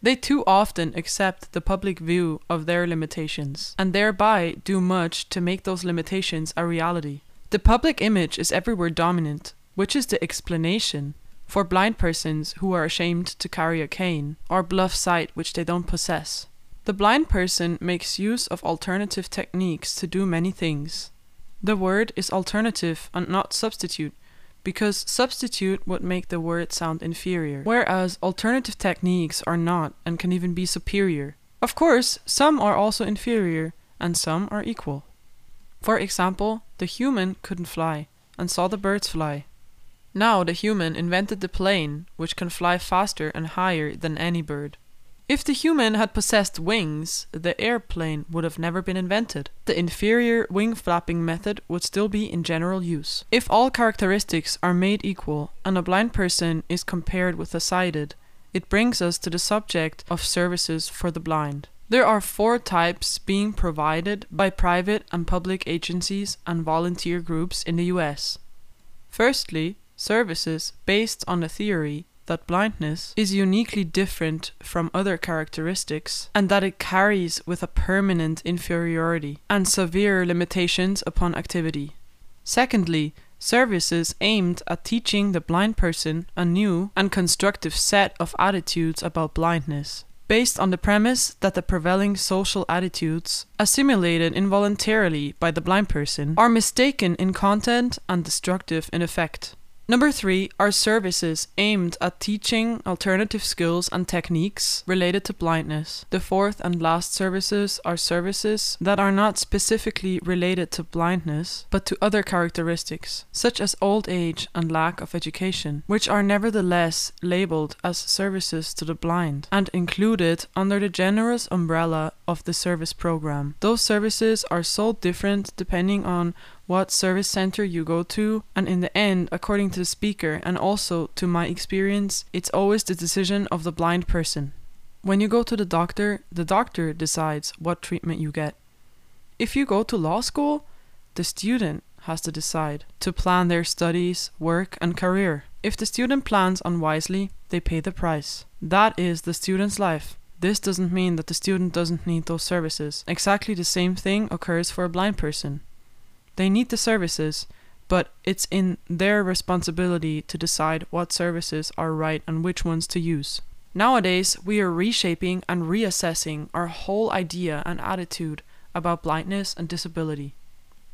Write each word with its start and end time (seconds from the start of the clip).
They 0.02 0.18
too 0.18 0.44
often 0.46 0.92
accept 0.94 1.54
the 1.54 1.62
public 1.62 2.00
view 2.00 2.42
of 2.50 2.66
their 2.66 2.86
limitations, 2.86 3.74
and 3.80 3.94
thereby 3.94 4.58
do 4.66 4.82
much 4.82 5.30
to 5.30 5.40
make 5.40 5.64
those 5.64 5.86
limitations 5.86 6.54
a 6.58 6.66
reality. 6.66 7.22
The 7.52 7.60
public 7.60 8.02
image 8.02 8.38
is 8.38 8.52
everywhere 8.52 8.90
dominant, 8.90 9.54
which 9.76 9.96
is 9.96 10.08
the 10.08 10.22
explanation 10.22 11.14
for 11.48 11.64
blind 11.64 11.98
persons 11.98 12.56
who 12.58 12.74
are 12.74 12.84
ashamed 12.84 13.28
to 13.28 13.48
carry 13.48 13.82
a 13.82 13.88
cane, 13.88 14.36
or 14.50 14.64
bluff 14.64 14.94
sight 14.94 15.32
which 15.34 15.54
they 15.54 15.64
don't 15.64 15.88
possess. 15.88 16.48
The 16.84 16.94
blind 17.02 17.30
person 17.30 17.78
makes 17.80 18.20
use 18.20 18.48
of 18.48 18.62
alternative 18.66 19.30
techniques 19.30 19.96
to 19.96 20.08
do 20.08 20.26
many 20.26 20.52
things. 20.52 21.12
The 21.64 21.78
word 21.78 22.12
is 22.18 22.32
alternative 22.32 23.10
and 23.14 23.30
not 23.30 23.54
substitute, 23.54 24.14
because 24.66 25.06
substitute 25.08 25.88
would 25.88 26.04
make 26.04 26.28
the 26.28 26.42
word 26.42 26.74
sound 26.74 27.02
inferior, 27.02 27.62
whereas 27.64 28.20
alternative 28.22 28.78
techniques 28.78 29.42
are 29.44 29.56
not 29.56 29.94
and 30.06 30.20
can 30.20 30.34
even 30.34 30.54
be 30.54 30.66
superior. 30.66 31.38
Of 31.62 31.76
course, 31.76 32.20
some 32.26 32.60
are 32.60 32.76
also 32.76 33.06
inferior 33.06 33.74
and 34.00 34.18
some 34.18 34.50
are 34.52 34.64
equal. 34.64 35.06
For 35.82 35.98
example, 35.98 36.64
the 36.80 36.86
human 36.86 37.38
couldn't 37.42 37.68
fly 37.68 38.08
and 38.38 38.52
saw 38.52 38.68
the 38.68 38.78
birds 38.78 39.08
fly. 39.08 39.46
Now 40.14 40.44
the 40.44 40.52
human 40.54 40.96
invented 40.96 41.42
the 41.42 41.50
plane, 41.50 42.08
which 42.18 42.36
can 42.36 42.50
fly 42.50 42.78
faster 42.78 43.30
and 43.36 43.48
higher 43.48 43.96
than 43.96 44.18
any 44.18 44.42
bird. 44.42 44.78
If 45.28 45.44
the 45.44 45.54
human 45.54 45.96
had 45.96 46.14
possessed 46.14 46.60
wings, 46.60 47.26
the 47.32 47.60
airplane 47.60 48.26
would 48.30 48.44
have 48.44 48.60
never 48.60 48.84
been 48.84 48.96
invented. 48.96 49.50
The 49.66 49.78
inferior 49.78 50.46
wing 50.52 50.76
flapping 50.76 51.26
method 51.26 51.62
would 51.68 51.84
still 51.84 52.08
be 52.08 52.32
in 52.32 52.44
general 52.44 52.84
use. 52.84 53.26
If 53.32 53.50
all 53.50 53.72
characteristics 53.72 54.60
are 54.62 54.74
made 54.74 55.04
equal 55.04 55.52
and 55.64 55.80
a 55.80 55.82
blind 55.82 56.14
person 56.14 56.64
is 56.70 56.84
compared 56.84 57.36
with 57.36 57.56
a 57.56 57.60
sighted, 57.60 58.14
it 58.54 58.70
brings 58.70 59.02
us 59.02 59.18
to 59.20 59.32
the 59.32 59.40
subject 59.40 60.04
of 60.12 60.24
services 60.24 60.90
for 60.90 61.10
the 61.10 61.20
blind. 61.20 61.70
There 61.90 62.06
are 62.06 62.22
four 62.22 62.60
types 62.60 63.18
being 63.18 63.52
provided 63.52 64.28
by 64.32 64.52
private 64.52 65.06
and 65.12 65.26
public 65.26 65.64
agencies 65.66 66.38
and 66.46 66.64
volunteer 66.64 67.20
groups 67.20 67.64
in 67.64 67.78
the 67.78 67.86
US. 67.86 68.38
Firstly, 69.10 69.78
services 69.96 70.74
based 70.86 71.24
on 71.28 71.40
the 71.40 71.50
theory 71.50 72.06
that 72.28 72.48
blindness 72.48 73.14
is 73.16 73.34
uniquely 73.34 73.84
different 73.84 74.52
from 74.62 74.92
other 74.94 75.18
characteristics 75.18 76.30
and 76.34 76.50
that 76.50 76.64
it 76.64 76.80
carries 76.80 77.42
with 77.46 77.62
a 77.64 77.68
permanent 77.68 78.42
inferiority 78.46 79.40
and 79.50 79.68
severe 79.68 80.26
limitations 80.26 81.04
upon 81.06 81.36
activity. 81.36 81.96
Secondly, 82.44 83.14
services 83.40 84.16
aimed 84.22 84.62
at 84.68 84.84
teaching 84.86 85.32
the 85.32 85.42
blind 85.42 85.78
person 85.78 86.28
a 86.36 86.46
new 86.46 86.92
and 86.96 87.12
constructive 87.12 87.76
set 87.76 88.16
of 88.20 88.36
attitudes 88.40 89.04
about 89.04 89.34
blindness. 89.34 90.06
Based 90.28 90.60
on 90.60 90.72
the 90.72 90.78
premise 90.78 91.36
that 91.42 91.54
the 91.54 91.62
prevailing 91.62 92.16
social 92.16 92.66
attitudes, 92.68 93.46
assimilated 93.60 94.34
involuntarily 94.34 95.36
by 95.40 95.52
the 95.52 95.62
blind 95.62 95.88
person, 95.88 96.34
are 96.36 96.50
mistaken 96.50 97.14
in 97.16 97.32
content 97.32 98.00
and 98.10 98.24
destructive 98.24 98.90
in 98.92 99.04
effect. 99.04 99.56
Number 99.88 100.12
three 100.12 100.50
are 100.60 100.72
services 100.72 101.48
aimed 101.60 101.96
at 102.02 102.20
teaching 102.20 102.82
alternative 102.88 103.44
skills 103.44 103.88
and 103.92 104.08
techniques 104.08 104.84
related 104.88 105.24
to 105.26 105.34
blindness. 105.34 106.08
The 106.10 106.20
fourth 106.20 106.60
and 106.64 106.82
last 106.82 107.14
services 107.14 107.80
are 107.86 107.96
services 107.96 108.80
that 108.82 109.00
are 109.00 109.12
not 109.12 109.38
specifically 109.38 110.20
related 110.24 110.72
to 110.72 110.84
blindness, 110.84 111.68
but 111.70 111.86
to 111.86 111.98
other 112.02 112.24
characteristics, 112.24 113.26
such 113.32 113.62
as 113.62 113.76
old 113.80 114.10
age 114.10 114.48
and 114.56 114.72
lack 114.72 115.02
of 115.02 115.14
education, 115.14 115.84
which 115.86 116.10
are 116.10 116.24
nevertheless 116.24 117.12
labeled 117.22 117.76
as 117.84 118.00
services 118.00 118.74
to 118.74 118.86
the 118.86 118.96
blind 118.96 119.48
and 119.52 119.70
included 119.72 120.48
under 120.56 120.80
the 120.80 120.90
generous 120.90 121.48
umbrella 121.52 122.12
of 122.28 122.44
the 122.44 122.54
service 122.54 122.94
program. 122.94 123.56
Those 123.60 123.82
services 123.82 124.46
are 124.52 124.64
so 124.64 124.94
different 124.94 125.56
depending 125.56 126.06
on 126.06 126.34
what 126.68 126.92
service 126.92 127.28
center 127.28 127.64
you 127.64 127.84
go 127.84 128.04
to, 128.04 128.44
and 128.56 128.68
in 128.68 128.82
the 128.82 128.96
end, 128.98 129.30
according 129.32 129.70
to 129.72 129.80
the 129.80 129.86
speaker 129.86 130.42
and 130.44 130.58
also 130.58 131.08
to 131.16 131.28
my 131.28 131.48
experience, 131.48 132.26
it's 132.34 132.50
always 132.50 132.84
the 132.84 132.96
decision 132.96 133.48
of 133.52 133.64
the 133.64 133.72
blind 133.72 134.08
person. 134.08 134.54
When 135.02 135.22
you 135.22 135.28
go 135.28 135.44
to 135.44 135.56
the 135.56 135.66
doctor, 135.66 136.22
the 136.32 136.46
doctor 136.46 136.92
decides 136.92 137.54
what 137.60 137.84
treatment 137.84 138.20
you 138.20 138.32
get. 138.32 138.56
If 139.38 139.56
you 139.56 139.66
go 139.66 139.84
to 139.84 139.98
law 139.98 140.22
school, 140.22 140.66
the 141.14 141.24
student 141.24 141.84
has 142.02 142.22
to 142.22 142.32
decide 142.32 142.86
to 143.00 143.14
plan 143.14 143.48
their 143.48 143.64
studies, 143.64 144.32
work, 144.40 144.78
and 144.82 144.98
career. 144.98 145.44
If 145.62 145.76
the 145.78 145.86
student 145.86 146.26
plans 146.26 146.62
unwisely, 146.66 147.32
they 147.50 147.60
pay 147.60 147.80
the 147.80 147.92
price. 147.92 148.46
That 148.62 148.98
is 148.98 149.22
the 149.22 149.34
student's 149.34 149.80
life. 149.80 150.18
This 150.40 150.60
doesn't 150.60 150.92
mean 150.92 151.16
that 151.16 151.28
the 151.28 151.34
student 151.34 151.74
doesn't 151.74 152.06
need 152.06 152.26
those 152.26 152.44
services. 152.44 153.04
Exactly 153.08 153.54
the 153.54 153.64
same 153.64 153.96
thing 153.96 154.28
occurs 154.32 154.70
for 154.70 154.84
a 154.84 154.90
blind 154.90 155.18
person. 155.18 155.62
They 156.36 156.50
need 156.50 156.70
the 156.70 156.78
services, 156.78 157.48
but 157.88 158.10
it's 158.24 158.48
in 158.52 158.78
their 158.90 159.24
responsibility 159.24 160.22
to 160.24 160.38
decide 160.38 160.86
what 160.90 161.14
services 161.14 161.72
are 161.78 161.94
right 161.94 162.22
and 162.28 162.44
which 162.44 162.66
ones 162.66 162.88
to 162.88 163.00
use. 163.00 163.42
Nowadays, 163.74 164.38
we 164.46 164.62
are 164.62 164.72
reshaping 164.72 165.44
and 165.50 165.64
reassessing 165.64 166.50
our 166.54 166.68
whole 166.68 167.12
idea 167.12 167.62
and 167.66 167.80
attitude 167.82 168.42
about 168.74 169.04
blindness 169.04 169.54
and 169.58 169.68
disability. 169.68 170.34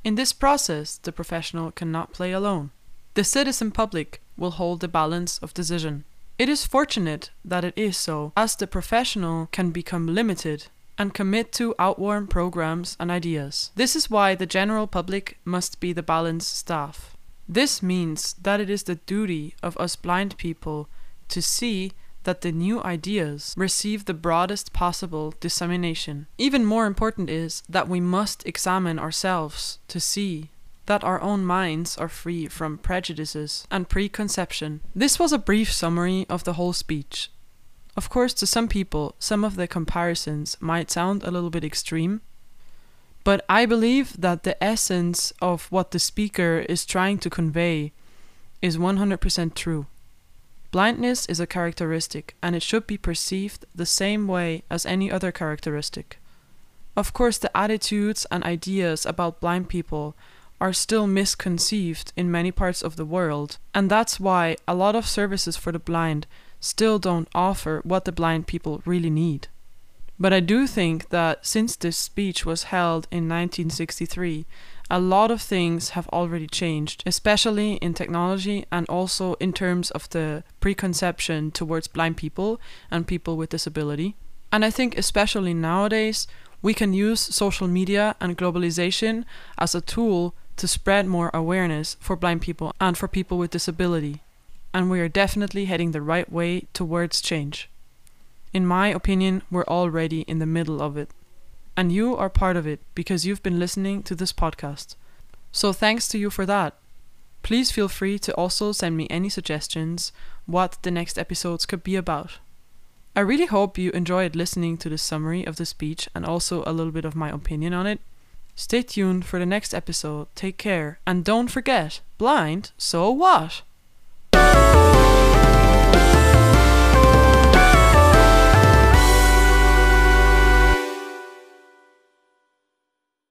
In 0.04 0.16
this 0.16 0.34
process, 0.34 0.98
the 0.98 1.12
professional 1.12 1.72
cannot 1.72 2.14
play 2.14 2.32
alone. 2.32 2.72
The 3.14 3.24
citizen 3.24 3.72
public 3.72 4.22
will 4.36 4.52
hold 4.52 4.80
the 4.80 4.88
balance 4.88 5.38
of 5.40 5.54
decision. 5.54 6.06
It 6.42 6.50
is 6.50 6.66
fortunate 6.66 7.30
that 7.46 7.64
it 7.64 7.76
is 7.76 7.96
so, 7.96 8.34
as 8.36 8.56
the 8.56 8.66
professional 8.66 9.48
can 9.52 9.70
become 9.70 10.08
limited 10.08 10.70
and 10.98 11.14
commit 11.14 11.52
to 11.52 11.76
outworn 11.78 12.26
programs 12.26 12.98
and 13.00 13.12
ideas. 13.12 13.70
This 13.76 13.96
is 13.96 14.10
why 14.10 14.34
the 14.34 14.48
general 14.48 14.88
public 14.88 15.38
must 15.46 15.80
be 15.80 15.94
the 15.94 16.02
balanced 16.02 16.58
staff. 16.58 17.16
This 17.48 17.84
means 17.84 18.34
that 18.42 18.60
it 18.60 18.72
is 18.72 18.82
the 18.82 18.96
duty 18.96 19.54
of 19.62 19.78
us 19.78 19.96
blind 19.96 20.36
people 20.38 20.90
to 21.28 21.44
see 21.44 21.92
that 22.24 22.42
the 22.42 22.52
new 22.52 22.82
ideas 22.84 23.54
receive 23.56 24.06
the 24.06 24.16
broadest 24.16 24.74
possible 24.74 25.36
dissemination. 25.40 26.26
Even 26.40 26.66
more 26.66 26.88
important 26.88 27.30
is 27.30 27.62
that 27.70 27.88
we 27.88 28.00
must 28.00 28.48
examine 28.48 28.98
ourselves 28.98 29.78
to 29.88 30.00
see 30.00 30.50
that 30.86 31.04
our 31.04 31.22
own 31.22 31.46
minds 31.46 31.98
are 31.98 32.10
free 32.10 32.48
from 32.48 32.78
prejudices 32.78 33.66
and 33.70 33.90
preconception. 33.90 34.82
This 34.96 35.20
was 35.20 35.32
a 35.32 35.38
brief 35.38 35.72
summary 35.72 36.26
of 36.30 36.44
the 36.44 36.54
whole 36.54 36.74
speech. 36.74 37.30
Of 37.96 38.10
course, 38.10 38.34
to 38.36 38.48
some 38.48 38.68
people, 38.68 39.16
some 39.20 39.44
of 39.44 39.56
the 39.56 39.68
comparisons 39.68 40.58
might 40.60 40.90
sound 40.90 41.24
a 41.24 41.32
little 41.32 41.50
bit 41.50 41.64
extreme, 41.64 42.22
but 43.24 43.46
I 43.48 43.66
believe 43.66 44.20
that 44.20 44.44
the 44.44 44.62
essence 44.64 45.32
of 45.42 45.72
what 45.72 45.92
the 45.92 46.00
speaker 46.00 46.66
is 46.68 46.86
trying 46.86 47.20
to 47.20 47.30
convey 47.30 47.92
is 48.62 48.78
100% 48.78 49.54
true. 49.54 49.86
Blindness 50.72 51.26
is 51.26 51.40
a 51.40 51.48
characteristic, 51.48 52.36
and 52.42 52.56
it 52.56 52.64
should 52.64 52.88
be 52.88 52.98
perceived 52.98 53.66
the 53.76 53.86
same 53.86 54.28
way 54.28 54.64
as 54.70 54.86
any 54.86 55.12
other 55.12 55.32
characteristic. 55.32 56.18
Of 56.96 57.14
course, 57.14 57.38
the 57.38 57.56
attitudes 57.56 58.26
and 58.32 58.44
ideas 58.44 59.06
about 59.06 59.42
blind 59.42 59.70
people 59.70 60.16
are 60.62 60.72
still 60.72 61.08
misconceived 61.08 62.14
in 62.16 62.32
many 62.32 62.52
parts 62.52 62.84
of 62.84 62.96
the 62.96 63.04
world, 63.04 63.58
and 63.74 63.90
that's 63.90 64.20
why 64.20 64.56
a 64.68 64.76
lot 64.76 64.96
of 64.96 65.08
services 65.08 65.58
for 65.58 65.72
the 65.72 65.80
blind 65.80 66.28
still 66.60 67.00
don't 67.00 67.28
offer 67.34 67.82
what 67.84 68.06
the 68.06 68.12
blind 68.12 68.46
people 68.46 68.84
really 68.86 69.10
need. 69.10 69.48
But 70.20 70.34
I 70.34 70.40
do 70.40 70.68
think 70.68 71.10
that 71.10 71.48
since 71.48 71.76
this 71.76 71.98
speech 71.98 72.46
was 72.46 72.66
held 72.66 73.08
in 73.10 73.28
1963, 73.28 74.46
a 74.92 75.00
lot 75.00 75.32
of 75.32 75.42
things 75.42 75.90
have 75.90 76.08
already 76.10 76.46
changed, 76.46 77.02
especially 77.08 77.74
in 77.76 77.96
technology 77.96 78.66
and 78.72 78.88
also 78.88 79.34
in 79.36 79.54
terms 79.54 79.90
of 79.92 80.08
the 80.10 80.44
preconception 80.60 81.50
towards 81.50 81.88
blind 81.88 82.18
people 82.18 82.62
and 82.92 83.08
people 83.08 83.36
with 83.36 83.50
disability. 83.50 84.16
And 84.52 84.64
I 84.64 84.70
think, 84.70 84.96
especially 84.96 85.56
nowadays, 85.56 86.28
we 86.62 86.76
can 86.76 86.94
use 86.94 87.20
social 87.20 87.68
media 87.68 88.16
and 88.22 88.38
globalization 88.38 89.24
as 89.58 89.74
a 89.74 89.82
tool 89.82 90.36
to 90.58 90.68
spread 90.68 91.08
more 91.08 91.32
awareness 91.34 91.98
for 92.00 92.16
blind 92.16 92.42
people 92.42 92.74
and 92.80 92.98
for 92.98 93.08
people 93.08 93.38
with 93.38 93.52
disability 93.52 94.22
and 94.74 94.90
we 94.90 95.00
are 95.00 95.10
definitely 95.10 95.66
heading 95.66 95.92
the 95.92 96.02
right 96.02 96.32
way 96.32 96.62
towards 96.74 97.22
change. 97.22 97.70
In 98.54 98.66
my 98.66 98.88
opinion, 98.88 99.44
we're 99.52 99.66
already 99.66 100.22
in 100.22 100.40
the 100.40 100.46
middle 100.46 100.82
of 100.82 100.98
it. 100.98 101.10
And 101.76 101.92
you 101.92 102.16
are 102.18 102.30
part 102.30 102.58
of 102.58 102.68
it 102.68 102.80
because 102.96 103.26
you've 103.26 103.44
been 103.44 103.60
listening 103.60 104.04
to 104.04 104.16
this 104.16 104.34
podcast. 104.34 104.96
So 105.52 105.74
thanks 105.74 106.08
to 106.10 106.18
you 106.18 106.30
for 106.30 106.46
that. 106.46 106.76
Please 107.44 107.72
feel 107.72 107.88
free 107.88 108.20
to 108.20 108.34
also 108.36 108.72
send 108.72 108.96
me 108.96 109.08
any 109.10 109.30
suggestions 109.30 110.12
what 110.46 110.78
the 110.84 110.92
next 110.92 111.18
episodes 111.18 111.66
could 111.66 111.84
be 111.84 111.96
about. 111.96 112.40
I 113.16 113.22
really 113.22 113.48
hope 113.48 113.78
you 113.78 113.92
enjoyed 113.92 114.36
listening 114.36 114.78
to 114.78 114.90
the 114.90 114.98
summary 114.98 115.44
of 115.44 115.56
the 115.56 115.66
speech 115.66 116.08
and 116.14 116.26
also 116.26 116.64
a 116.66 116.72
little 116.72 116.92
bit 116.92 117.04
of 117.04 117.16
my 117.16 117.30
opinion 117.30 117.74
on 117.74 117.88
it. 117.88 118.00
Stay 118.56 118.82
tuned 118.82 119.26
for 119.26 119.40
the 119.40 119.46
next 119.46 119.74
episode, 119.74 120.28
take 120.36 120.58
care, 120.58 121.00
and 121.06 121.24
don't 121.24 121.50
forget 121.50 122.02
blind, 122.18 122.72
so 122.78 123.10
what? 123.12 123.64